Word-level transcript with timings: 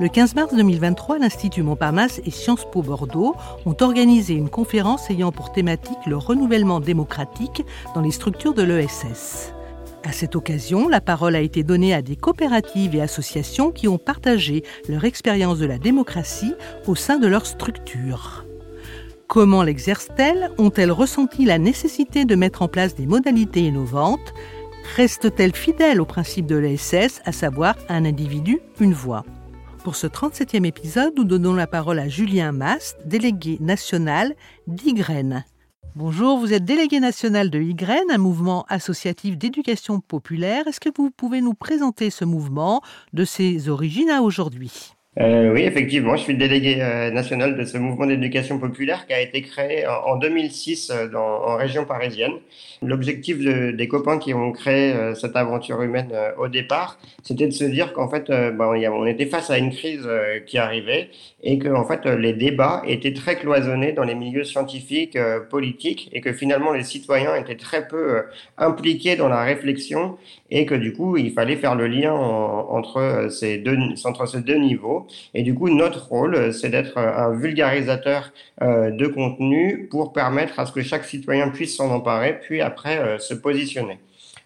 Le 0.00 0.08
15 0.08 0.34
mars 0.34 0.54
2023, 0.54 1.18
l'Institut 1.18 1.62
Montparnasse 1.62 2.22
et 2.24 2.30
Sciences 2.30 2.66
Po 2.72 2.80
Bordeaux 2.80 3.36
ont 3.66 3.76
organisé 3.82 4.32
une 4.32 4.48
conférence 4.48 5.10
ayant 5.10 5.30
pour 5.30 5.52
thématique 5.52 6.06
le 6.06 6.16
renouvellement 6.16 6.80
démocratique 6.80 7.66
dans 7.94 8.00
les 8.00 8.10
structures 8.10 8.54
de 8.54 8.62
l'ESS. 8.62 9.52
À 10.02 10.12
cette 10.12 10.36
occasion, 10.36 10.88
la 10.88 11.02
parole 11.02 11.36
a 11.36 11.40
été 11.40 11.64
donnée 11.64 11.92
à 11.92 12.00
des 12.00 12.16
coopératives 12.16 12.94
et 12.94 13.02
associations 13.02 13.72
qui 13.72 13.88
ont 13.88 13.98
partagé 13.98 14.64
leur 14.88 15.04
expérience 15.04 15.58
de 15.58 15.66
la 15.66 15.76
démocratie 15.76 16.54
au 16.86 16.94
sein 16.94 17.18
de 17.18 17.26
leur 17.26 17.44
structure. 17.44 18.46
Comment 19.26 19.62
l'exercent-elles? 19.62 20.50
Ont-elles 20.56 20.92
ressenti 20.92 21.44
la 21.44 21.58
nécessité 21.58 22.24
de 22.24 22.36
mettre 22.36 22.62
en 22.62 22.68
place 22.68 22.94
des 22.94 23.04
modalités 23.04 23.66
innovantes? 23.66 24.32
Restent-elles 24.96 25.54
fidèles 25.54 26.00
au 26.00 26.06
principe 26.06 26.46
de 26.46 26.56
l'ESS, 26.56 27.20
à 27.26 27.32
savoir 27.32 27.74
un 27.90 28.06
individu, 28.06 28.60
une 28.80 28.94
voix? 28.94 29.24
Pour 29.82 29.96
ce 29.96 30.06
37e 30.06 30.64
épisode, 30.64 31.14
nous 31.16 31.24
donnons 31.24 31.54
la 31.54 31.66
parole 31.66 31.98
à 31.98 32.08
Julien 32.08 32.52
Mast, 32.52 32.98
délégué 33.06 33.56
national 33.60 34.34
d'Ygraine. 34.66 35.44
Bonjour, 35.96 36.38
vous 36.38 36.52
êtes 36.52 36.64
délégué 36.64 37.00
national 37.00 37.50
de 37.50 37.60
Ygraine, 37.60 38.10
un 38.10 38.18
mouvement 38.18 38.64
associatif 38.68 39.38
d'éducation 39.38 40.00
populaire. 40.00 40.66
Est-ce 40.66 40.80
que 40.80 40.90
vous 40.94 41.10
pouvez 41.10 41.40
nous 41.40 41.54
présenter 41.54 42.10
ce 42.10 42.24
mouvement 42.24 42.82
de 43.12 43.24
ses 43.24 43.68
origines 43.68 44.10
à 44.10 44.22
aujourd'hui? 44.22 44.94
Euh, 45.18 45.52
oui, 45.52 45.62
effectivement, 45.62 46.14
je 46.14 46.22
suis 46.22 46.34
le 46.34 46.38
délégué 46.38 46.76
euh, 46.80 47.10
national 47.10 47.56
de 47.56 47.64
ce 47.64 47.76
mouvement 47.78 48.06
d'éducation 48.06 48.60
populaire 48.60 49.08
qui 49.08 49.12
a 49.12 49.20
été 49.20 49.42
créé 49.42 49.84
en, 49.84 50.16
2006 50.16 50.90
euh, 50.90 51.08
dans, 51.08 51.20
en 51.20 51.56
région 51.56 51.84
parisienne. 51.84 52.34
L'objectif 52.80 53.38
des 53.40 53.88
copains 53.88 54.18
qui 54.18 54.32
ont 54.34 54.52
créé 54.52 54.94
cette 55.14 55.36
aventure 55.36 55.82
humaine 55.82 56.12
au 56.38 56.48
départ, 56.48 56.98
c'était 57.22 57.46
de 57.46 57.52
se 57.52 57.64
dire 57.64 57.92
qu'en 57.92 58.08
fait, 58.08 58.28
ben, 58.28 58.72
on 58.90 59.04
était 59.04 59.26
face 59.26 59.50
à 59.50 59.58
une 59.58 59.70
crise 59.70 60.08
qui 60.46 60.56
arrivait 60.56 61.10
et 61.42 61.58
que 61.58 61.68
en 61.68 61.84
fait, 61.84 62.06
les 62.06 62.32
débats 62.32 62.82
étaient 62.86 63.12
très 63.12 63.36
cloisonnés 63.36 63.92
dans 63.92 64.04
les 64.04 64.14
milieux 64.14 64.44
scientifiques, 64.44 65.18
politiques 65.50 66.08
et 66.14 66.22
que 66.22 66.32
finalement 66.32 66.72
les 66.72 66.82
citoyens 66.82 67.34
étaient 67.34 67.58
très 67.58 67.86
peu 67.86 68.22
impliqués 68.56 69.14
dans 69.14 69.28
la 69.28 69.42
réflexion 69.42 70.16
et 70.50 70.64
que 70.64 70.74
du 70.74 70.94
coup, 70.94 71.18
il 71.18 71.32
fallait 71.32 71.56
faire 71.56 71.74
le 71.74 71.86
lien 71.86 72.14
entre 72.14 73.28
ces 73.30 73.58
deux, 73.58 73.76
entre 74.04 74.24
ces 74.24 74.40
deux 74.40 74.56
niveaux. 74.56 74.99
Et 75.34 75.42
du 75.42 75.54
coup, 75.54 75.68
notre 75.68 76.08
rôle, 76.08 76.34
euh, 76.34 76.52
c'est 76.52 76.70
d'être 76.70 76.96
euh, 76.98 77.26
un 77.26 77.30
vulgarisateur 77.30 78.32
euh, 78.62 78.90
de 78.90 79.06
contenu 79.06 79.88
pour 79.90 80.12
permettre 80.12 80.58
à 80.58 80.66
ce 80.66 80.72
que 80.72 80.82
chaque 80.82 81.04
citoyen 81.04 81.48
puisse 81.50 81.76
s'en 81.76 81.90
emparer, 81.90 82.38
puis 82.40 82.60
après 82.60 83.18
se 83.18 83.34
positionner. 83.34 83.98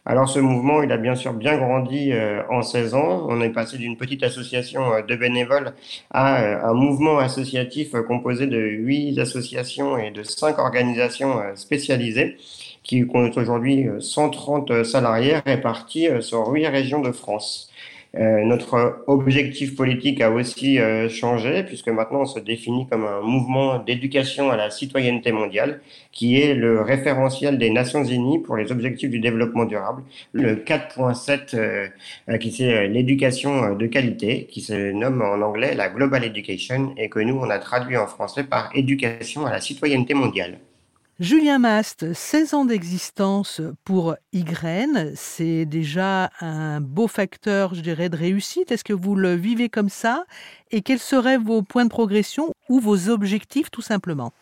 Alors 0.07 0.29
ce 0.29 0.39
mouvement, 0.39 0.83
il 0.83 0.93
a 0.93 0.99
bien 0.99 1.15
sûr 1.15 1.33
bien 1.33 1.57
grandi 1.57 2.13
en 2.51 2.61
16 2.61 2.95
ans. 2.95 3.27
On 3.29 3.41
est 3.41 3.51
passé 3.51 3.79
d'une 3.79 3.97
petite 3.97 4.23
association 4.23 4.83
de 5.07 5.17
bénévoles 5.17 5.73
à 6.11 6.69
un 6.69 6.75
mouvement 6.75 7.19
associatif 7.19 7.93
composé 8.07 8.47
de 8.47 8.59
8 8.59 9.19
associations 9.19 9.97
et 9.97 10.11
de 10.11 10.23
5 10.23 10.59
organisations 10.59 11.41
spécialisées 11.55 12.37
qui 12.83 13.07
comptent 13.07 13.39
aujourd'hui 13.39 13.87
130 13.99 14.85
salariés 14.85 15.37
répartis 15.47 16.09
sur 16.21 16.49
8 16.49 16.67
régions 16.69 17.01
de 17.01 17.13
France. 17.13 17.71
Euh, 18.17 18.45
notre 18.45 19.03
objectif 19.09 19.75
politique 19.75 20.21
a 20.21 20.31
aussi 20.31 20.79
euh, 20.79 21.09
changé 21.09 21.65
puisque 21.65 21.89
maintenant 21.89 22.21
on 22.21 22.27
se 22.27 22.39
définit 22.39 22.87
comme 22.87 23.05
un 23.05 23.21
mouvement 23.21 23.79
d'éducation 23.79 24.51
à 24.51 24.57
la 24.57 24.71
citoyenneté 24.71 25.33
mondiale 25.33 25.81
qui 26.13 26.41
est 26.41 26.55
le 26.55 26.81
référentiel 26.81 27.59
des 27.59 27.71
Nations 27.71 28.05
Unies 28.05 28.39
pour 28.39 28.57
les 28.57 28.71
objectifs 28.71 29.11
du 29.11 29.19
développement 29.19 29.65
durable, 29.65 30.05
le 30.33 30.55
4.7 30.55 31.57
euh, 31.57 32.39
qui 32.39 32.53
c'est 32.53 32.87
l'éducation 32.87 33.75
de 33.75 33.87
qualité 33.87 34.47
qui 34.49 34.61
se 34.61 34.93
nomme 34.93 35.21
en 35.21 35.45
anglais 35.45 35.75
la 35.75 35.89
Global 35.89 36.23
Education 36.25 36.95
et 36.97 37.09
que 37.09 37.19
nous 37.19 37.37
on 37.37 37.51
a 37.51 37.59
traduit 37.59 37.97
en 37.97 38.07
français 38.07 38.45
par 38.45 38.71
éducation 38.75 39.45
à 39.45 39.51
la 39.51 39.61
citoyenneté 39.61 40.15
mondiale. 40.15 40.59
Julien 41.21 41.61
Mast, 41.61 42.13
16 42.13 42.55
ans 42.55 42.65
d'existence 42.65 43.61
pour 43.85 44.17
Ygraine, 44.33 45.13
c'est 45.15 45.65
déjà 45.65 46.31
un 46.41 46.81
beau 46.81 47.07
facteur, 47.07 47.73
je 47.77 47.83
dirais, 47.83 48.09
de 48.09 48.17
réussite. 48.17 48.73
Est-ce 48.73 48.83
que 48.83 48.93
vous 48.93 49.15
le 49.15 49.37
vivez 49.37 49.69
comme 49.69 49.91
ça? 49.91 50.25
Et 50.73 50.83
quels 50.83 50.99
seraient 50.99 51.39
vos 51.39 51.63
points 51.63 51.85
de 51.85 51.91
progression 51.91 52.51
ou 52.69 52.81
vos 52.81 53.11
objectifs 53.11 53.71
tout 53.71 53.81
simplement? 53.81 54.33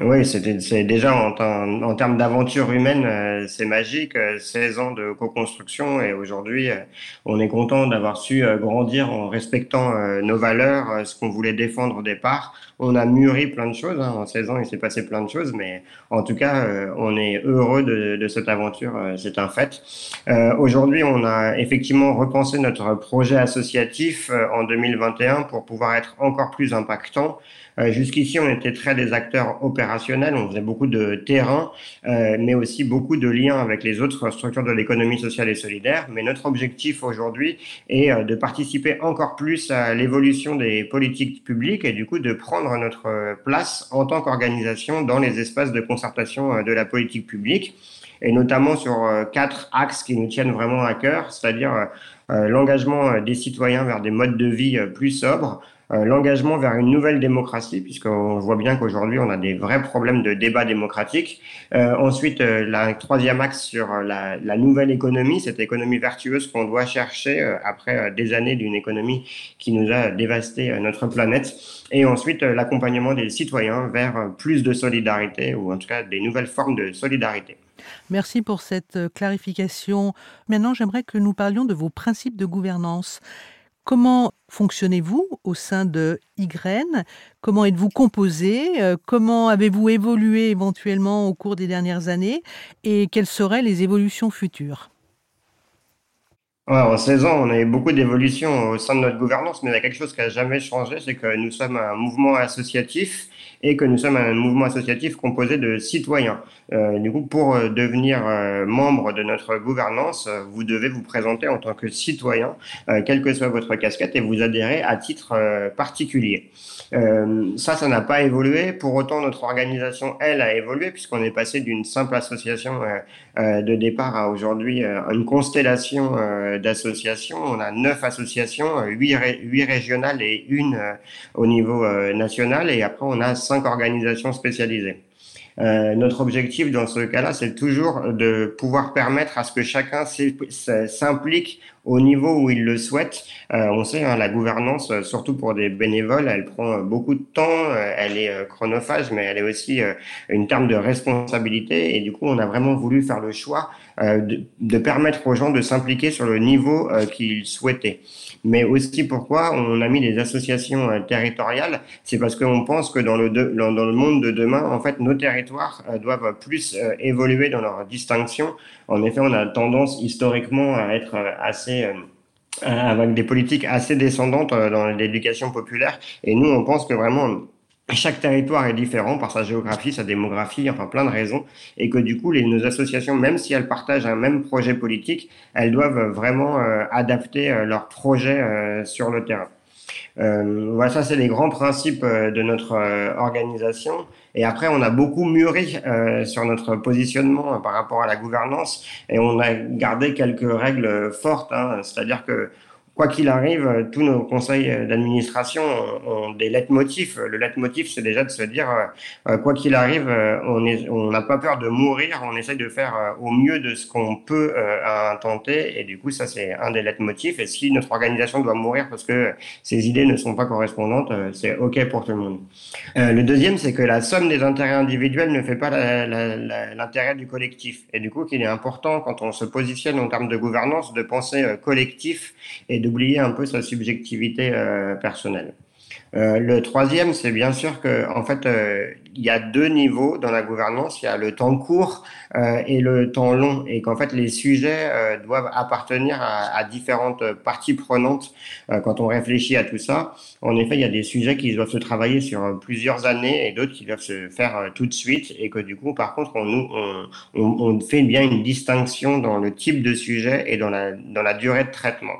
Oui, 0.00 0.24
c'est 0.24 0.84
déjà 0.84 1.12
en, 1.12 1.94
termes 1.96 2.18
d'aventure 2.18 2.70
humaine, 2.70 3.04
euh, 3.04 3.46
c'est 3.48 3.64
magique. 3.64 4.12
16 4.38 4.78
euh, 4.78 4.80
ans 4.80 4.90
de 4.92 5.12
co-construction 5.12 6.00
et 6.00 6.12
aujourd'hui, 6.12 6.70
euh, 6.70 6.76
on 7.24 7.40
est 7.40 7.48
content 7.48 7.88
d'avoir 7.88 8.16
su 8.16 8.44
grandir 8.60 9.12
en 9.12 9.28
respectant 9.28 9.92
nos 10.22 10.38
valeurs, 10.38 11.04
ce 11.04 11.18
qu'on 11.18 11.30
voulait 11.30 11.52
défendre 11.52 11.96
au 11.96 12.02
départ. 12.02 12.54
On 12.78 12.94
a 12.94 13.04
mûri 13.06 13.48
plein 13.48 13.66
de 13.66 13.74
choses. 13.74 14.00
Hein. 14.00 14.14
En 14.16 14.24
16 14.24 14.50
ans, 14.50 14.58
il 14.60 14.66
s'est 14.66 14.76
passé 14.76 15.04
plein 15.04 15.22
de 15.22 15.28
choses, 15.28 15.52
mais 15.52 15.82
en 16.10 16.22
tout 16.22 16.36
cas, 16.36 16.64
on 16.96 17.16
est 17.16 17.42
heureux 17.44 17.82
de, 17.82 18.16
de 18.16 18.28
cette 18.28 18.48
aventure. 18.48 18.92
c'est 19.16 19.36
un 19.38 19.48
fait. 19.48 19.82
aujourd'hui, 20.58 21.02
on 21.02 21.24
a 21.24 21.58
effectivement 21.58 22.14
repensé 22.14 22.58
notre 22.58 22.94
projet 22.94 23.36
associatif 23.36 24.30
en 24.54 24.62
2021 24.62 25.42
pour 25.42 25.64
pouvoir 25.64 25.96
être 25.96 26.14
encore 26.18 26.52
plus 26.52 26.72
impactant. 26.72 27.38
Jusqu'ici, 27.90 28.40
on 28.40 28.48
était 28.48 28.72
très 28.72 28.94
des 28.94 29.12
acteurs 29.12 29.62
opérationnels 29.62 29.87
on 29.90 30.48
faisait 30.48 30.60
beaucoup 30.60 30.86
de 30.86 31.16
terrain, 31.16 31.70
euh, 32.06 32.36
mais 32.38 32.54
aussi 32.54 32.84
beaucoup 32.84 33.16
de 33.16 33.28
liens 33.28 33.58
avec 33.58 33.82
les 33.82 34.00
autres 34.00 34.30
structures 34.30 34.62
de 34.62 34.72
l'économie 34.72 35.18
sociale 35.18 35.48
et 35.48 35.54
solidaire. 35.54 36.06
Mais 36.10 36.22
notre 36.22 36.46
objectif 36.46 37.02
aujourd'hui 37.02 37.58
est 37.88 38.10
euh, 38.10 38.24
de 38.24 38.34
participer 38.34 39.00
encore 39.00 39.36
plus 39.36 39.70
à 39.70 39.94
l'évolution 39.94 40.56
des 40.56 40.84
politiques 40.84 41.44
publiques 41.44 41.84
et 41.84 41.92
du 41.92 42.06
coup 42.06 42.18
de 42.18 42.32
prendre 42.32 42.76
notre 42.76 43.36
place 43.44 43.88
en 43.90 44.06
tant 44.06 44.20
qu'organisation 44.20 45.02
dans 45.02 45.18
les 45.18 45.40
espaces 45.40 45.72
de 45.72 45.80
concertation 45.80 46.54
euh, 46.54 46.62
de 46.62 46.72
la 46.72 46.84
politique 46.84 47.26
publique 47.26 47.74
et 48.20 48.32
notamment 48.32 48.76
sur 48.76 49.08
quatre 49.32 49.68
axes 49.72 50.02
qui 50.02 50.16
nous 50.16 50.26
tiennent 50.26 50.50
vraiment 50.50 50.82
à 50.82 50.94
cœur, 50.94 51.32
c'est-à-dire 51.32 51.86
l'engagement 52.28 53.20
des 53.20 53.36
citoyens 53.36 53.84
vers 53.84 54.00
des 54.00 54.10
modes 54.10 54.36
de 54.36 54.46
vie 54.46 54.76
plus 54.92 55.12
sobres, 55.12 55.62
euh, 55.62 55.77
l'engagement 55.90 56.58
vers 56.58 56.74
une 56.74 56.90
nouvelle 56.90 57.18
démocratie, 57.18 57.80
puisqu'on 57.80 58.38
voit 58.38 58.56
bien 58.56 58.76
qu'aujourd'hui 58.76 59.18
on 59.18 59.30
a 59.30 59.36
des 59.36 59.54
vrais 59.54 59.82
problèmes 59.82 60.22
de 60.22 60.34
débat 60.34 60.64
démocratique. 60.64 61.40
Euh, 61.74 61.96
ensuite, 61.96 62.40
euh, 62.40 62.64
la 62.68 62.92
troisième 62.94 63.40
axe 63.40 63.62
sur 63.62 63.88
la, 64.02 64.36
la, 64.36 64.56
nouvelle 64.58 64.90
économie, 64.90 65.40
cette 65.40 65.60
économie 65.60 65.98
vertueuse 65.98 66.46
qu'on 66.46 66.64
doit 66.64 66.84
chercher 66.84 67.40
après 67.64 68.10
des 68.10 68.34
années 68.34 68.56
d'une 68.56 68.74
économie 68.74 69.26
qui 69.58 69.72
nous 69.72 69.90
a 69.92 70.10
dévasté 70.10 70.78
notre 70.80 71.06
planète. 71.06 71.54
Et 71.90 72.04
ensuite, 72.04 72.42
l'accompagnement 72.42 73.14
des 73.14 73.30
citoyens 73.30 73.86
vers 73.88 74.32
plus 74.36 74.62
de 74.62 74.72
solidarité, 74.72 75.54
ou 75.54 75.72
en 75.72 75.78
tout 75.78 75.88
cas 75.88 76.02
des 76.02 76.20
nouvelles 76.20 76.46
formes 76.46 76.76
de 76.76 76.92
solidarité. 76.92 77.56
Merci 78.10 78.42
pour 78.42 78.60
cette 78.60 78.98
clarification. 79.14 80.12
Maintenant, 80.48 80.74
j'aimerais 80.74 81.02
que 81.02 81.18
nous 81.18 81.32
parlions 81.32 81.64
de 81.64 81.74
vos 81.74 81.90
principes 81.90 82.36
de 82.36 82.46
gouvernance. 82.46 83.20
Comment 83.84 84.32
fonctionnez-vous 84.48 85.26
au 85.44 85.54
sein 85.54 85.84
de 85.84 86.18
Ygraine 86.36 87.04
Comment 87.40 87.64
êtes-vous 87.64 87.90
composé? 87.90 88.82
Euh, 88.82 88.96
Comment 89.06 89.48
avez-vous 89.48 89.88
évolué 89.88 90.50
éventuellement 90.50 91.28
au 91.28 91.34
cours 91.34 91.56
des 91.56 91.66
dernières 91.66 92.08
années? 92.08 92.42
Et 92.84 93.08
quelles 93.08 93.26
seraient 93.26 93.62
les 93.62 93.82
évolutions 93.82 94.30
futures? 94.30 94.90
En 96.66 96.98
16 96.98 97.24
ans, 97.24 97.44
on 97.44 97.48
a 97.48 97.58
eu 97.58 97.64
beaucoup 97.64 97.92
d'évolutions 97.92 98.70
au 98.70 98.78
sein 98.78 98.94
de 98.94 99.00
notre 99.00 99.18
gouvernance, 99.18 99.62
mais 99.62 99.70
il 99.70 99.72
y 99.72 99.76
a 99.76 99.80
quelque 99.80 99.96
chose 99.96 100.12
qui 100.12 100.20
n'a 100.20 100.28
jamais 100.28 100.60
changé, 100.60 100.98
c'est 101.00 101.14
que 101.14 101.34
nous 101.34 101.50
sommes 101.50 101.78
un 101.78 101.94
mouvement 101.94 102.34
associatif 102.34 103.28
et 103.62 103.76
que 103.76 103.84
nous 103.84 103.98
sommes 103.98 104.16
un 104.16 104.34
mouvement 104.34 104.66
associatif 104.66 105.16
composé 105.16 105.58
de 105.58 105.78
citoyens. 105.78 106.40
Euh, 106.72 106.98
du 106.98 107.10
coup, 107.10 107.22
pour 107.22 107.56
euh, 107.56 107.70
devenir 107.70 108.26
euh, 108.26 108.66
membre 108.66 109.12
de 109.12 109.22
notre 109.22 109.56
gouvernance, 109.56 110.28
vous 110.52 110.64
devez 110.64 110.88
vous 110.88 111.02
présenter 111.02 111.48
en 111.48 111.58
tant 111.58 111.74
que 111.74 111.88
citoyen, 111.88 112.56
quelle 113.06 113.22
que 113.22 113.32
soit 113.32 113.48
votre 113.48 113.74
casquette, 113.76 114.14
et 114.16 114.20
vous 114.20 114.42
adhérer 114.42 114.82
à 114.82 114.96
titre 114.96 115.34
particulier. 115.76 116.50
ça, 117.56 117.76
ça 117.76 117.88
n'a 117.88 118.00
pas 118.00 118.22
évolué. 118.22 118.72
Pour 118.72 118.94
autant, 118.94 119.20
notre 119.20 119.44
organisation, 119.44 120.16
elle, 120.20 120.40
a 120.40 120.54
évolué 120.54 120.90
puisqu'on 120.90 121.22
est 121.22 121.30
passé 121.30 121.60
d'une 121.60 121.84
simple 121.84 122.14
association 122.14 122.80
de 123.36 123.74
départ 123.74 124.16
à 124.16 124.30
aujourd'hui 124.30 124.84
une 124.84 125.24
constellation 125.24 126.16
d'associations. 126.58 127.38
On 127.38 127.60
a 127.60 127.70
neuf 127.70 128.02
associations, 128.04 128.84
huit, 128.86 129.16
huit 129.42 129.64
régionales 129.64 130.22
et 130.22 130.44
une 130.48 130.78
au 131.34 131.46
niveau 131.46 131.86
national, 132.12 132.70
et 132.70 132.82
après 132.82 133.06
on 133.06 133.20
a 133.20 133.34
cinq 133.48 133.64
organisations 133.66 134.32
spécialisées. 134.32 135.02
Euh, 135.60 135.96
notre 135.96 136.20
objectif 136.20 136.70
dans 136.70 136.86
ce 136.86 137.00
cas-là, 137.00 137.32
c'est 137.32 137.54
toujours 137.56 138.12
de 138.12 138.54
pouvoir 138.58 138.92
permettre 138.92 139.38
à 139.38 139.44
ce 139.44 139.52
que 139.52 139.62
chacun 139.62 140.04
s'implique 140.04 141.60
au 141.88 142.00
niveau 142.00 142.34
où 142.34 142.50
il 142.50 142.64
le 142.64 142.76
souhaite. 142.76 143.24
Euh, 143.54 143.68
on 143.70 143.82
sait, 143.82 144.04
hein, 144.04 144.16
la 144.16 144.28
gouvernance, 144.28 144.90
euh, 144.90 145.02
surtout 145.02 145.34
pour 145.34 145.54
des 145.54 145.70
bénévoles, 145.70 146.28
elle 146.28 146.44
prend 146.44 146.78
beaucoup 146.80 147.14
de 147.14 147.24
temps, 147.34 147.74
elle 147.96 148.18
est 148.18 148.46
chronophage, 148.48 149.10
mais 149.10 149.24
elle 149.24 149.38
est 149.38 149.42
aussi 149.42 149.80
une 150.28 150.46
terme 150.46 150.68
de 150.68 150.74
responsabilité. 150.74 151.96
Et 151.96 152.00
du 152.00 152.12
coup, 152.12 152.26
on 152.26 152.38
a 152.38 152.46
vraiment 152.46 152.74
voulu 152.74 153.02
faire 153.02 153.20
le 153.20 153.32
choix 153.32 153.70
de, 154.00 154.78
permettre 154.78 155.26
aux 155.26 155.34
gens 155.34 155.50
de 155.50 155.60
s'impliquer 155.60 156.10
sur 156.10 156.26
le 156.26 156.38
niveau 156.38 156.88
qu'ils 157.10 157.46
souhaitaient 157.46 158.00
mais 158.44 158.64
aussi 158.64 159.04
pourquoi 159.04 159.52
on 159.54 159.80
a 159.80 159.88
mis 159.88 160.00
des 160.00 160.18
associations 160.18 160.90
euh, 160.90 161.00
territoriales, 161.00 161.80
c'est 162.04 162.18
parce 162.18 162.36
qu'on 162.36 162.64
pense 162.64 162.90
que 162.90 162.98
dans 162.98 163.16
le, 163.16 163.28
le 163.28 163.92
monde 163.92 164.22
de 164.22 164.30
demain, 164.30 164.64
en 164.70 164.80
fait, 164.80 165.00
nos 165.00 165.14
territoires 165.14 165.82
euh, 165.90 165.98
doivent 165.98 166.38
plus 166.40 166.76
euh, 166.76 166.94
évoluer 167.00 167.48
dans 167.50 167.60
leur 167.60 167.84
distinction. 167.86 168.54
En 168.86 169.02
effet, 169.04 169.20
on 169.20 169.32
a 169.32 169.46
tendance 169.46 170.00
historiquement 170.02 170.76
à 170.76 170.94
être 170.94 171.14
assez 171.40 171.77
avec 172.62 173.14
des 173.14 173.22
politiques 173.22 173.64
assez 173.64 173.96
descendantes 173.96 174.50
dans 174.50 174.86
l'éducation 174.88 175.50
populaire, 175.50 175.98
et 176.24 176.34
nous, 176.34 176.48
on 176.48 176.64
pense 176.64 176.86
que 176.86 176.94
vraiment 176.94 177.42
chaque 177.94 178.20
territoire 178.20 178.66
est 178.66 178.74
différent 178.74 179.18
par 179.18 179.30
sa 179.30 179.42
géographie, 179.42 179.92
sa 179.92 180.04
démographie, 180.04 180.68
enfin 180.68 180.86
plein 180.86 181.04
de 181.04 181.10
raisons, 181.10 181.44
et 181.76 181.88
que 181.88 181.98
du 181.98 182.20
coup, 182.20 182.32
les, 182.32 182.44
nos 182.44 182.64
associations, 182.66 183.14
même 183.14 183.38
si 183.38 183.54
elles 183.54 183.68
partagent 183.68 184.06
un 184.06 184.16
même 184.16 184.44
projet 184.44 184.74
politique, 184.74 185.30
elles 185.54 185.72
doivent 185.72 186.10
vraiment 186.10 186.58
euh, 186.58 186.84
adapter 186.90 187.50
euh, 187.50 187.64
leur 187.64 187.88
projet 187.88 188.40
euh, 188.40 188.84
sur 188.84 189.10
le 189.10 189.24
terrain. 189.24 189.48
Voilà, 190.18 190.90
ça 190.90 191.02
c'est 191.02 191.16
les 191.16 191.28
grands 191.28 191.48
principes 191.48 192.04
de 192.04 192.42
notre 192.42 192.74
organisation. 193.18 194.06
Et 194.34 194.44
après, 194.44 194.68
on 194.68 194.82
a 194.82 194.90
beaucoup 194.90 195.24
mûri 195.24 195.78
sur 196.24 196.44
notre 196.44 196.76
positionnement 196.76 197.60
par 197.60 197.72
rapport 197.72 198.02
à 198.02 198.06
la 198.06 198.16
gouvernance, 198.16 198.84
et 199.08 199.18
on 199.18 199.38
a 199.38 199.54
gardé 199.54 200.14
quelques 200.14 200.50
règles 200.50 201.12
fortes. 201.12 201.52
Hein, 201.52 201.80
C'est-à-dire 201.82 202.24
que 202.24 202.50
quoi 202.98 203.06
qu'il 203.06 203.28
arrive, 203.28 203.64
euh, 203.64 203.84
tous 203.84 204.02
nos 204.02 204.24
conseils 204.24 204.68
euh, 204.68 204.84
d'administration 204.84 205.62
ont, 206.04 206.30
des 206.32 206.48
leitmotifs. 206.48 207.16
Le 207.16 207.38
leitmotiv, 207.38 207.88
c'est 207.88 208.02
déjà 208.02 208.24
de 208.24 208.28
se 208.28 208.42
dire, 208.42 208.68
euh, 209.28 209.38
quoi 209.38 209.54
qu'il 209.54 209.76
arrive, 209.76 210.08
on 210.08 211.10
n'a 211.10 211.22
pas 211.22 211.38
peur 211.38 211.58
de 211.58 211.68
mourir, 211.68 212.24
on 212.24 212.36
essaye 212.36 212.56
de 212.56 212.68
faire 212.68 213.14
au 213.20 213.30
mieux 213.30 213.60
de 213.60 213.76
ce 213.76 213.86
qu'on 213.86 214.16
peut 214.16 214.52
intenter. 215.10 215.78
Et 215.78 215.84
du 215.84 215.98
coup, 215.98 216.10
ça, 216.10 216.26
c'est 216.26 216.52
un 216.54 216.70
des 216.72 216.82
leitmotifs. 216.82 217.38
Et 217.38 217.46
si 217.46 217.70
notre 217.70 217.92
organisation 217.92 218.40
doit 218.40 218.54
mourir 218.54 218.88
parce 218.90 219.04
que 219.04 219.32
ses 219.62 219.86
idées 219.86 220.04
ne 220.04 220.16
sont 220.16 220.34
pas 220.34 220.46
correspondantes, 220.46 221.12
c'est 221.32 221.56
OK 221.56 221.82
pour 221.88 222.04
tout 222.04 222.12
le 222.12 222.18
monde. 222.18 222.40
le 222.96 223.22
deuxième, 223.22 223.58
c'est 223.58 223.72
que 223.72 223.82
la 223.82 224.00
somme 224.00 224.28
des 224.28 224.42
intérêts 224.42 224.74
individuels 224.84 225.32
ne 225.32 225.42
fait 225.42 225.56
pas 225.56 225.70
l'intérêt 225.70 227.14
du 227.14 227.26
collectif. 227.26 227.82
Et 227.92 228.00
du 228.00 228.10
coup, 228.10 228.24
qu'il 228.24 228.42
est 228.42 228.46
important, 228.46 229.00
quand 229.00 229.22
on 229.22 229.32
se 229.32 229.44
positionne 229.44 229.98
en 230.00 230.08
termes 230.08 230.28
de 230.28 230.36
gouvernance, 230.36 230.92
de 230.92 231.02
penser 231.02 231.44
collectif 231.62 232.34
et 232.68 232.80
de 232.80 232.87
d'oublier 232.88 233.18
un 233.18 233.32
peu 233.32 233.46
sa 233.46 233.62
subjectivité 233.62 234.50
euh, 234.52 234.94
personnelle. 234.94 235.54
Euh, 236.16 236.38
le 236.38 236.62
troisième, 236.62 237.12
c'est 237.12 237.32
bien 237.32 237.52
sûr 237.52 237.82
que 237.82 238.08
en 238.10 238.24
fait, 238.24 238.46
euh, 238.46 238.92
il 239.14 239.22
y 239.22 239.28
a 239.28 239.38
deux 239.38 239.66
niveaux 239.66 240.16
dans 240.16 240.30
la 240.30 240.40
gouvernance. 240.42 241.02
Il 241.02 241.04
y 241.04 241.08
a 241.08 241.18
le 241.18 241.34
temps 241.34 241.58
court 241.58 242.04
et 242.66 242.80
le 242.80 243.10
temps 243.10 243.32
long, 243.32 243.64
et 243.66 243.82
qu'en 243.82 243.96
fait, 243.96 244.12
les 244.12 244.28
sujets 244.28 245.18
doivent 245.24 245.50
appartenir 245.52 246.18
à, 246.20 246.62
différentes 246.64 247.24
parties 247.32 247.74
prenantes. 247.74 248.32
quand 248.84 249.00
on 249.00 249.06
réfléchit 249.08 249.56
à 249.56 249.64
tout 249.64 249.78
ça, 249.78 250.14
en 250.40 250.56
effet, 250.56 250.76
il 250.76 250.80
y 250.80 250.84
a 250.84 250.88
des 250.88 251.02
sujets 251.02 251.36
qui 251.36 251.52
doivent 251.54 251.70
se 251.70 251.78
travailler 251.78 252.20
sur 252.20 252.60
plusieurs 252.60 253.06
années 253.06 253.48
et 253.48 253.52
d'autres 253.52 253.72
qui 253.72 253.86
doivent 253.86 253.98
se 253.98 254.28
faire 254.28 254.70
tout 254.74 254.86
de 254.86 254.94
suite, 254.94 255.34
et 255.36 255.50
que 255.50 255.58
du 255.58 255.74
coup, 255.74 255.94
par 255.94 256.14
contre, 256.14 256.32
on, 256.36 257.80
fait 257.80 258.02
bien 258.02 258.22
une 258.22 258.44
distinction 258.44 259.18
dans 259.18 259.38
le 259.38 259.52
type 259.52 259.82
de 259.82 259.94
sujet 259.94 260.44
et 260.46 260.58
dans 260.58 260.70
la 260.70 261.34
durée 261.34 261.64
de 261.64 261.72
traitement. 261.72 262.18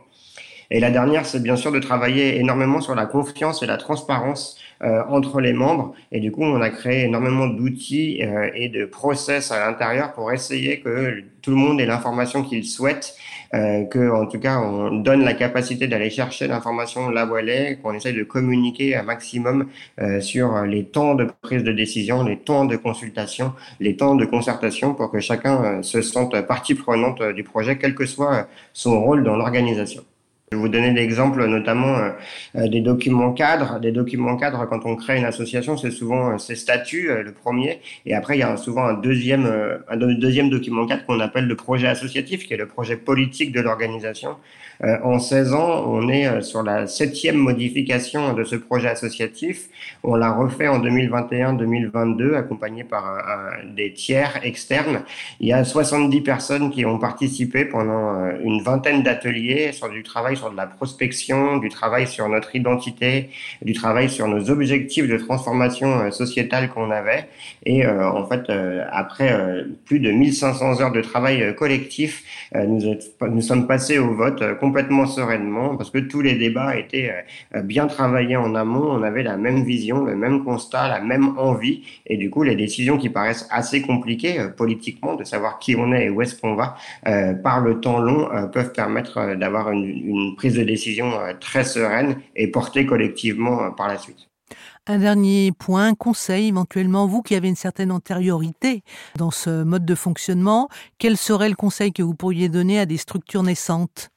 Et 0.70 0.81
la 0.81 0.91
dernière, 0.91 1.25
c'est 1.25 1.43
bien 1.43 1.56
sûr 1.56 1.73
de 1.73 1.79
travailler 1.79 2.38
énormément 2.38 2.81
sur 2.81 2.94
la 2.94 3.06
confiance 3.06 3.62
et 3.62 3.67
la 3.67 3.79
transparence 3.79 4.59
euh, 4.82 5.03
entre 5.09 5.41
les 5.41 5.53
membres. 5.53 5.94
Et 6.12 6.20
du 6.20 6.31
coup, 6.31 6.43
on 6.43 6.61
a 6.61 6.70
créé 6.70 7.05
énormément 7.05 7.47
d'outils 7.47 8.23
euh, 8.23 8.50
et 8.55 8.69
de 8.69 8.85
process 8.85 9.50
à 9.50 9.67
l'intérieur 9.67 10.12
pour 10.12 10.32
essayer 10.32 10.81
que 10.81 11.25
tout 11.43 11.50
le 11.50 11.56
monde 11.56 11.81
ait 11.81 11.87
l'information 11.87 12.43
qu'il 12.43 12.65
souhaite, 12.65 13.17
euh, 13.55 13.85
que 13.85 14.11
en 14.11 14.26
tout 14.26 14.38
cas, 14.38 14.59
on 14.61 14.91
donne 14.91 15.25
la 15.25 15.35
capacité 15.35 15.87
d'aller 15.87 16.11
chercher 16.11 16.47
l'information 16.47 17.09
là 17.09 17.26
où 17.26 17.37
elle 17.37 17.49
est, 17.49 17.79
qu'on 17.81 17.94
essaye 17.94 18.15
de 18.15 18.25
communiquer 18.25 18.97
un 18.97 19.03
maximum 19.03 19.69
euh, 20.00 20.20
sur 20.20 20.62
les 20.65 20.85
temps 20.85 21.15
de 21.15 21.26
prise 21.43 21.65
de 21.65 21.73
décision, 21.73 22.23
les 22.23 22.38
temps 22.38 22.67
de 22.67 22.76
consultation, 22.76 23.53
les 23.81 23.97
temps 23.97 24.15
de 24.15 24.26
concertation 24.26 24.94
pour 24.94 25.11
que 25.11 25.20
chacun 25.20 25.65
euh, 25.65 25.82
se 25.82 26.03
sente 26.03 26.38
partie 26.43 26.75
prenante 26.75 27.23
du 27.23 27.44
projet, 27.44 27.79
quel 27.79 27.94
que 27.94 28.06
soit 28.06 28.49
son 28.75 29.03
rôle 29.03 29.25
dans 29.25 29.37
l'organisation. 29.37 30.03
Je 30.50 30.56
vais 30.56 30.62
vous 30.62 30.68
donner 30.68 30.92
l'exemple 30.92 31.44
notamment 31.46 31.98
euh, 31.98 32.10
euh, 32.56 32.68
des 32.68 32.80
documents 32.80 33.32
cadres. 33.34 33.78
Des 33.80 33.92
documents 33.92 34.34
cadres, 34.38 34.66
quand 34.66 34.86
on 34.86 34.96
crée 34.96 35.18
une 35.18 35.26
association, 35.26 35.76
c'est 35.76 35.90
souvent 35.90 36.30
euh, 36.30 36.38
ses 36.38 36.54
statuts, 36.54 37.10
le 37.22 37.32
premier, 37.32 37.80
et 38.06 38.14
après 38.14 38.36
il 38.36 38.40
y 38.40 38.42
a 38.42 38.56
souvent 38.56 38.84
un 38.84 38.94
deuxième, 38.94 39.46
un 39.88 39.96
deuxième 39.96 40.48
document 40.48 40.86
cadre 40.86 41.04
qu'on 41.04 41.20
appelle 41.20 41.46
le 41.46 41.54
projet 41.54 41.86
associatif, 41.86 42.46
qui 42.46 42.54
est 42.54 42.56
le 42.56 42.66
projet 42.66 42.96
politique 42.96 43.52
de 43.52 43.60
l'organisation. 43.60 44.36
en 44.82 45.18
16 45.18 45.52
ans, 45.54 45.84
on 45.86 46.08
est 46.08 46.40
sur 46.40 46.62
la 46.62 46.86
septième 46.86 47.36
modification 47.36 48.32
de 48.32 48.44
ce 48.44 48.56
projet 48.56 48.88
associatif. 48.88 49.68
On 50.04 50.14
l'a 50.14 50.32
refait 50.32 50.68
en 50.68 50.78
2021-2022, 50.80 52.34
accompagné 52.34 52.84
par 52.84 53.04
des 53.76 53.92
tiers 53.92 54.38
externes. 54.44 55.02
Il 55.40 55.48
y 55.48 55.52
a 55.52 55.64
70 55.64 56.20
personnes 56.20 56.70
qui 56.70 56.86
ont 56.86 56.98
participé 56.98 57.64
pendant 57.64 58.30
une 58.42 58.62
vingtaine 58.62 59.02
d'ateliers 59.02 59.72
sur 59.72 59.88
du 59.90 60.02
travail 60.02 60.38
sur 60.38 60.50
de 60.50 60.56
la 60.56 60.67
prospection, 60.67 61.58
du 61.58 61.69
travail 61.69 62.06
sur 62.06 62.29
notre 62.29 62.55
identité, 62.55 63.31
du 63.62 63.73
travail 63.73 64.08
sur 64.08 64.29
nos 64.29 64.50
objectifs 64.50 65.08
de 65.08 65.17
transformation 65.17 65.88
euh, 65.99 66.11
sociétale 66.11 66.69
qu'on 66.70 66.90
avait. 66.90 67.29
Et 67.64 67.85
euh, 67.85 68.08
en 68.08 68.25
fait, 68.26 68.49
euh, 68.49 68.85
après 68.90 69.29
plus 69.85 70.00
de 70.00 70.11
1500 70.11 70.81
heures 70.81 70.93
de 70.93 71.00
travail 71.00 71.55
collectif, 71.56 72.23
nous, 72.55 73.40
sommes 73.43 73.67
passés 73.67 73.99
au 73.99 74.14
vote 74.14 74.43
complètement 74.58 75.06
sereinement 75.06 75.76
parce 75.76 75.90
que 75.90 75.99
tous 75.99 76.20
les 76.20 76.35
débats 76.35 76.76
étaient 76.76 77.12
bien 77.64 77.87
travaillés 77.87 78.37
en 78.37 78.55
amont. 78.55 78.87
On 78.91 79.02
avait 79.02 79.23
la 79.23 79.37
même 79.37 79.64
vision, 79.64 80.05
le 80.05 80.17
même 80.17 80.44
constat, 80.44 80.88
la 80.88 81.00
même 81.00 81.37
envie. 81.38 81.82
Et 82.06 82.17
du 82.17 82.31
coup, 82.31 82.43
les 82.43 82.56
décisions 82.56 82.96
qui 82.96 83.11
paraissent 83.11 83.49
assez 83.50 83.82
compliquées 83.82 84.38
politiquement, 84.56 85.14
de 85.14 85.25
savoir 85.25 85.58
qui 85.58 85.76
on 85.76 85.93
est 85.93 86.06
et 86.06 86.11
où 86.11 86.23
est-ce 86.23 86.41
qu'on 86.41 86.55
va, 86.55 86.76
par 87.43 87.60
le 87.60 87.81
temps 87.81 87.98
long, 87.98 88.29
peuvent 88.53 88.72
permettre 88.72 89.34
d'avoir 89.34 89.70
une 89.70 90.28
prise 90.37 90.55
de 90.55 90.63
décision 90.63 91.13
euh, 91.20 91.32
très 91.39 91.65
sereine 91.65 92.20
et 92.37 92.51
portée 92.51 92.87
collectivement 92.87 93.63
euh, 93.63 93.70
par 93.70 93.89
la 93.89 93.99
suite. 93.99 94.29
Un 94.87 94.99
dernier 94.99 95.53
point, 95.53 95.94
conseil 95.94 96.49
éventuellement, 96.49 97.06
vous 97.06 97.20
qui 97.20 97.35
avez 97.35 97.49
une 97.49 97.56
certaine 97.56 97.93
antériorité 97.93 98.82
dans 99.17 99.31
ce 99.31 99.63
mode 99.63 99.85
de 99.85 99.94
fonctionnement, 99.94 100.69
quel 100.97 101.19
serait 101.19 101.51
le 101.51 101.56
conseil 101.56 101.93
que 101.93 102.03
vous 102.03 102.15
pourriez 102.15 102.49
donner 102.49 102.79
à 102.79 102.87
des 102.87 102.97
structures 102.97 103.43
naissantes? 103.43 104.08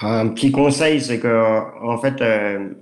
Un 0.00 0.28
petit 0.28 0.52
conseil, 0.52 1.00
c'est 1.00 1.20
que 1.20 1.62
en 1.82 1.96
fait, 1.98 2.20
euh, 2.20 2.74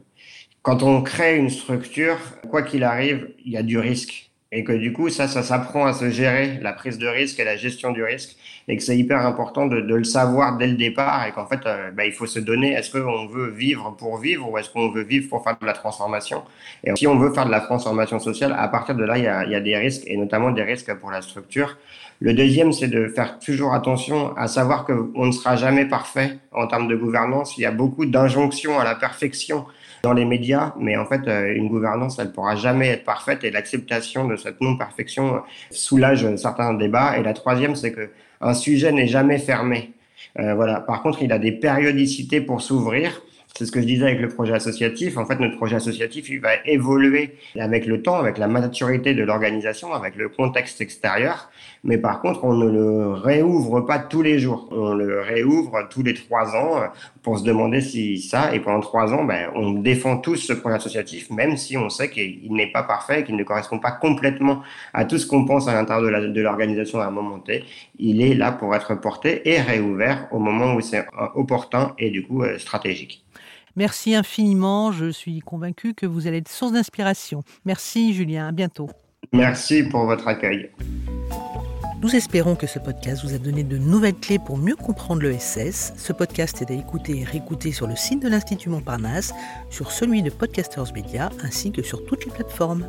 quand 0.62 0.83
on 0.83 1.02
crée 1.02 1.37
une 1.37 1.50
structure, 1.50 2.19
quoi 2.50 2.62
qu'il 2.62 2.83
arrive, 2.83 3.33
il 3.45 3.52
y 3.52 3.57
a 3.57 3.62
du 3.62 3.78
risque 3.78 4.31
et 4.52 4.64
que 4.64 4.73
du 4.73 4.92
coup 4.92 5.09
ça 5.09 5.26
ça 5.26 5.42
s'apprend 5.42 5.87
à 5.87 5.94
se 5.94 6.11
gérer 6.11 6.59
la 6.61 6.73
prise 6.75 6.99
de 6.99 7.09
risque 7.09 7.40
et 7.40 7.44
la 7.44 7.56
gestion 7.56 7.90
du 7.90 8.04
risque. 8.04 8.37
Et 8.68 8.76
que 8.76 8.82
c'est 8.82 8.97
hyper 8.97 9.26
important 9.26 9.66
de, 9.66 9.80
de, 9.80 9.94
le 9.97 10.04
savoir 10.04 10.56
dès 10.56 10.68
le 10.68 10.76
départ 10.76 11.26
et 11.26 11.32
qu'en 11.32 11.47
fait 11.47 11.66
euh, 11.66 11.90
bah, 11.90 12.06
il 12.06 12.12
faut 12.12 12.26
se 12.26 12.38
donner 12.38 12.75
est-ce 12.75 12.92
qu'on 12.92 13.26
veut 13.26 13.50
vivre 13.50 13.97
pour 13.99 14.18
vivre 14.18 14.49
ou 14.49 14.56
est-ce 14.56 14.71
qu'on 14.71 14.90
veut 14.90 15.02
vivre 15.02 15.28
pour 15.28 15.42
faire 15.42 15.56
de 15.61 15.66
la 15.66 15.73
transformation? 15.73 16.42
Et 16.85 16.94
si 16.94 17.09
on 17.09 17.16
veut 17.16 17.32
faire 17.32 17.47
de 17.47 17.50
la 17.50 17.61
transformation 17.61 18.21
sociale 18.21 18.54
à 18.56 18.68
partir 18.68 18.94
de 18.94 19.04
là 19.04 19.18
il 19.18 19.25
y 19.25 19.26
a, 19.26 19.44
il 19.44 19.50
y 19.50 19.56
a 19.56 19.61
des 19.61 19.76
risques 19.76 20.04
et 20.06 20.16
notamment 20.16 20.52
des 20.52 20.62
risques 20.62 20.94
pour 20.94 21.11
la 21.11 21.23
structure. 21.23 21.76
Le 22.21 22.35
deuxième 22.35 22.71
c'est 22.73 22.88
de 22.88 23.09
faire 23.09 23.40
toujours 23.40 23.75
attention 23.75 24.37
à 24.37 24.47
savoir 24.47 24.85
qu'on 24.85 25.26
ne 25.26 25.32
sera 25.32 25.56
jamais 25.56 25.87
parfait 25.87 26.38
en 26.52 26.68
termes 26.68 26.87
de 26.87 26.94
gouvernance. 26.94 27.56
Il 27.59 27.62
y 27.62 27.66
a 27.66 27.73
beaucoup 27.73 28.06
d'injonctions 28.06 28.78
à 28.78 28.85
la 28.85 28.94
perfection 28.94 29.64
dans 30.02 30.12
les 30.12 30.25
médias, 30.25 30.75
mais 30.78 30.97
en 30.97 31.06
fait, 31.06 31.28
euh, 31.28 31.54
une 31.54 31.68
gouvernance, 31.68 32.18
elle 32.18 32.32
pourra 32.32 32.56
jamais 32.56 32.88
être 32.88 33.04
parfaite 33.04 33.44
et 33.44 33.50
l'acceptation 33.50 34.26
de 34.26 34.37
cette 34.37 34.61
non-perfection 34.61 35.37
euh, 35.37 35.38
soulage 35.71 36.35
certains 36.37 36.75
débats. 36.75 37.16
Et 37.18 37.23
la 37.23 37.35
troisième, 37.35 37.76
c'est 37.76 37.92
que 37.92 38.11
un 38.40 38.54
sujet 38.54 38.90
n'est 38.90 39.06
jamais 39.06 39.38
fermé. 39.38 39.92
Euh, 40.40 40.54
voilà. 40.54 40.80
Par 40.80 41.02
contre, 41.02 41.23
il 41.23 41.32
a 41.32 41.38
des 41.38 41.52
périodicités 41.52 42.40
pour 42.40 42.61
s'ouvrir. 42.61 43.23
C'est 43.54 43.66
ce 43.66 43.73
que 43.73 43.82
je 43.82 43.87
disais 43.87 44.06
avec 44.06 44.21
le 44.21 44.28
projet 44.28 44.54
associatif. 44.54 45.18
En 45.18 45.26
fait, 45.26 45.38
notre 45.38 45.56
projet 45.56 45.76
associatif, 45.76 46.30
il 46.30 46.40
va 46.40 46.50
évoluer 46.64 47.37
avec 47.59 47.87
le 47.87 48.00
temps, 48.00 48.16
avec 48.16 48.38
la 48.38 48.49
maturité 48.49 49.14
de 49.14 49.23
l'organisation, 49.23 49.92
avec 49.92 50.16
le 50.16 50.30
contexte 50.30 50.80
extérieur. 50.80 51.50
Mais 51.85 51.99
par 51.99 52.23
contre, 52.23 52.44
on 52.44 52.54
ne 52.54 52.71
le 52.71 53.12
réouvre 53.12 53.82
pas 53.82 53.99
tous 53.99 54.23
les 54.23 54.38
jours. 54.38 54.68
On 54.71 54.94
le 54.94 55.21
réouvre 55.21 55.87
tous 55.90 56.02
les 56.02 56.14
trois 56.14 56.56
ans 56.56 56.90
pour 57.23 57.38
se 57.38 57.44
demander 57.44 57.82
si 57.82 58.23
ça, 58.23 58.54
et 58.54 58.61
pendant 58.61 58.80
trois 58.80 59.12
ans, 59.12 59.25
ben, 59.25 59.50
on 59.54 59.73
défend 59.73 60.16
tous 60.16 60.37
ce 60.37 60.54
projet 60.54 60.76
associatif, 60.76 61.30
même 61.30 61.56
si 61.56 61.76
on 61.76 61.90
sait 61.90 62.11
qu'il 62.11 62.52
n'est 62.54 62.73
pas 62.73 62.82
parfait, 62.82 63.23
qu'il 63.23 63.37
ne 63.37 63.44
correspond 63.44 63.78
pas 63.78 63.92
complètement 63.92 64.62
à 64.94 65.04
tout 65.04 65.18
ce 65.18 65.26
qu'on 65.26 65.44
pense 65.44 65.68
à 65.68 65.75
l'intérieur 65.75 66.32
de 66.32 66.40
l'organisation 66.40 67.00
à 67.00 67.06
un 67.06 67.11
moment 67.11 67.38
T. 67.38 67.64
Il 67.99 68.23
est 68.23 68.35
là 68.35 68.50
pour 68.52 68.75
être 68.75 68.94
porté 68.94 69.49
et 69.49 69.61
réouvert 69.61 70.26
au 70.32 70.38
moment 70.38 70.75
où 70.75 70.80
c'est 70.80 71.04
opportun 71.35 71.94
et 71.99 72.11
du 72.11 72.26
coup 72.26 72.42
euh, 72.42 72.59
stratégique. 72.59 73.25
Merci 73.76 74.14
infiniment. 74.14 74.92
Je 74.92 75.10
suis 75.10 75.40
convaincu 75.40 75.94
que 75.94 76.06
vous 76.06 76.26
allez 76.26 76.38
être 76.38 76.48
source 76.48 76.72
d'inspiration. 76.72 77.42
Merci 77.64 78.12
Julien. 78.12 78.48
À 78.48 78.52
bientôt. 78.52 78.88
Merci 79.32 79.82
pour 79.84 80.04
votre 80.04 80.28
accueil. 80.28 80.70
Nous 82.02 82.16
espérons 82.16 82.56
que 82.56 82.66
ce 82.66 82.80
podcast 82.80 83.22
vous 83.24 83.32
a 83.32 83.38
donné 83.38 83.62
de 83.62 83.78
nouvelles 83.78 84.18
clés 84.18 84.40
pour 84.40 84.58
mieux 84.58 84.74
comprendre 84.74 85.22
le 85.22 85.38
SS. 85.38 85.92
Ce 85.96 86.12
podcast 86.12 86.60
est 86.60 86.72
à 86.72 86.74
écouter 86.74 87.20
et 87.20 87.24
réécouter 87.24 87.70
sur 87.70 87.86
le 87.86 87.94
site 87.94 88.20
de 88.20 88.28
l'Institut 88.28 88.70
Montparnasse, 88.70 89.32
sur 89.70 89.92
celui 89.92 90.20
de 90.20 90.30
Podcasters 90.30 90.92
Media 90.94 91.30
ainsi 91.44 91.70
que 91.70 91.82
sur 91.82 92.04
toutes 92.04 92.24
les 92.24 92.32
plateformes. 92.32 92.88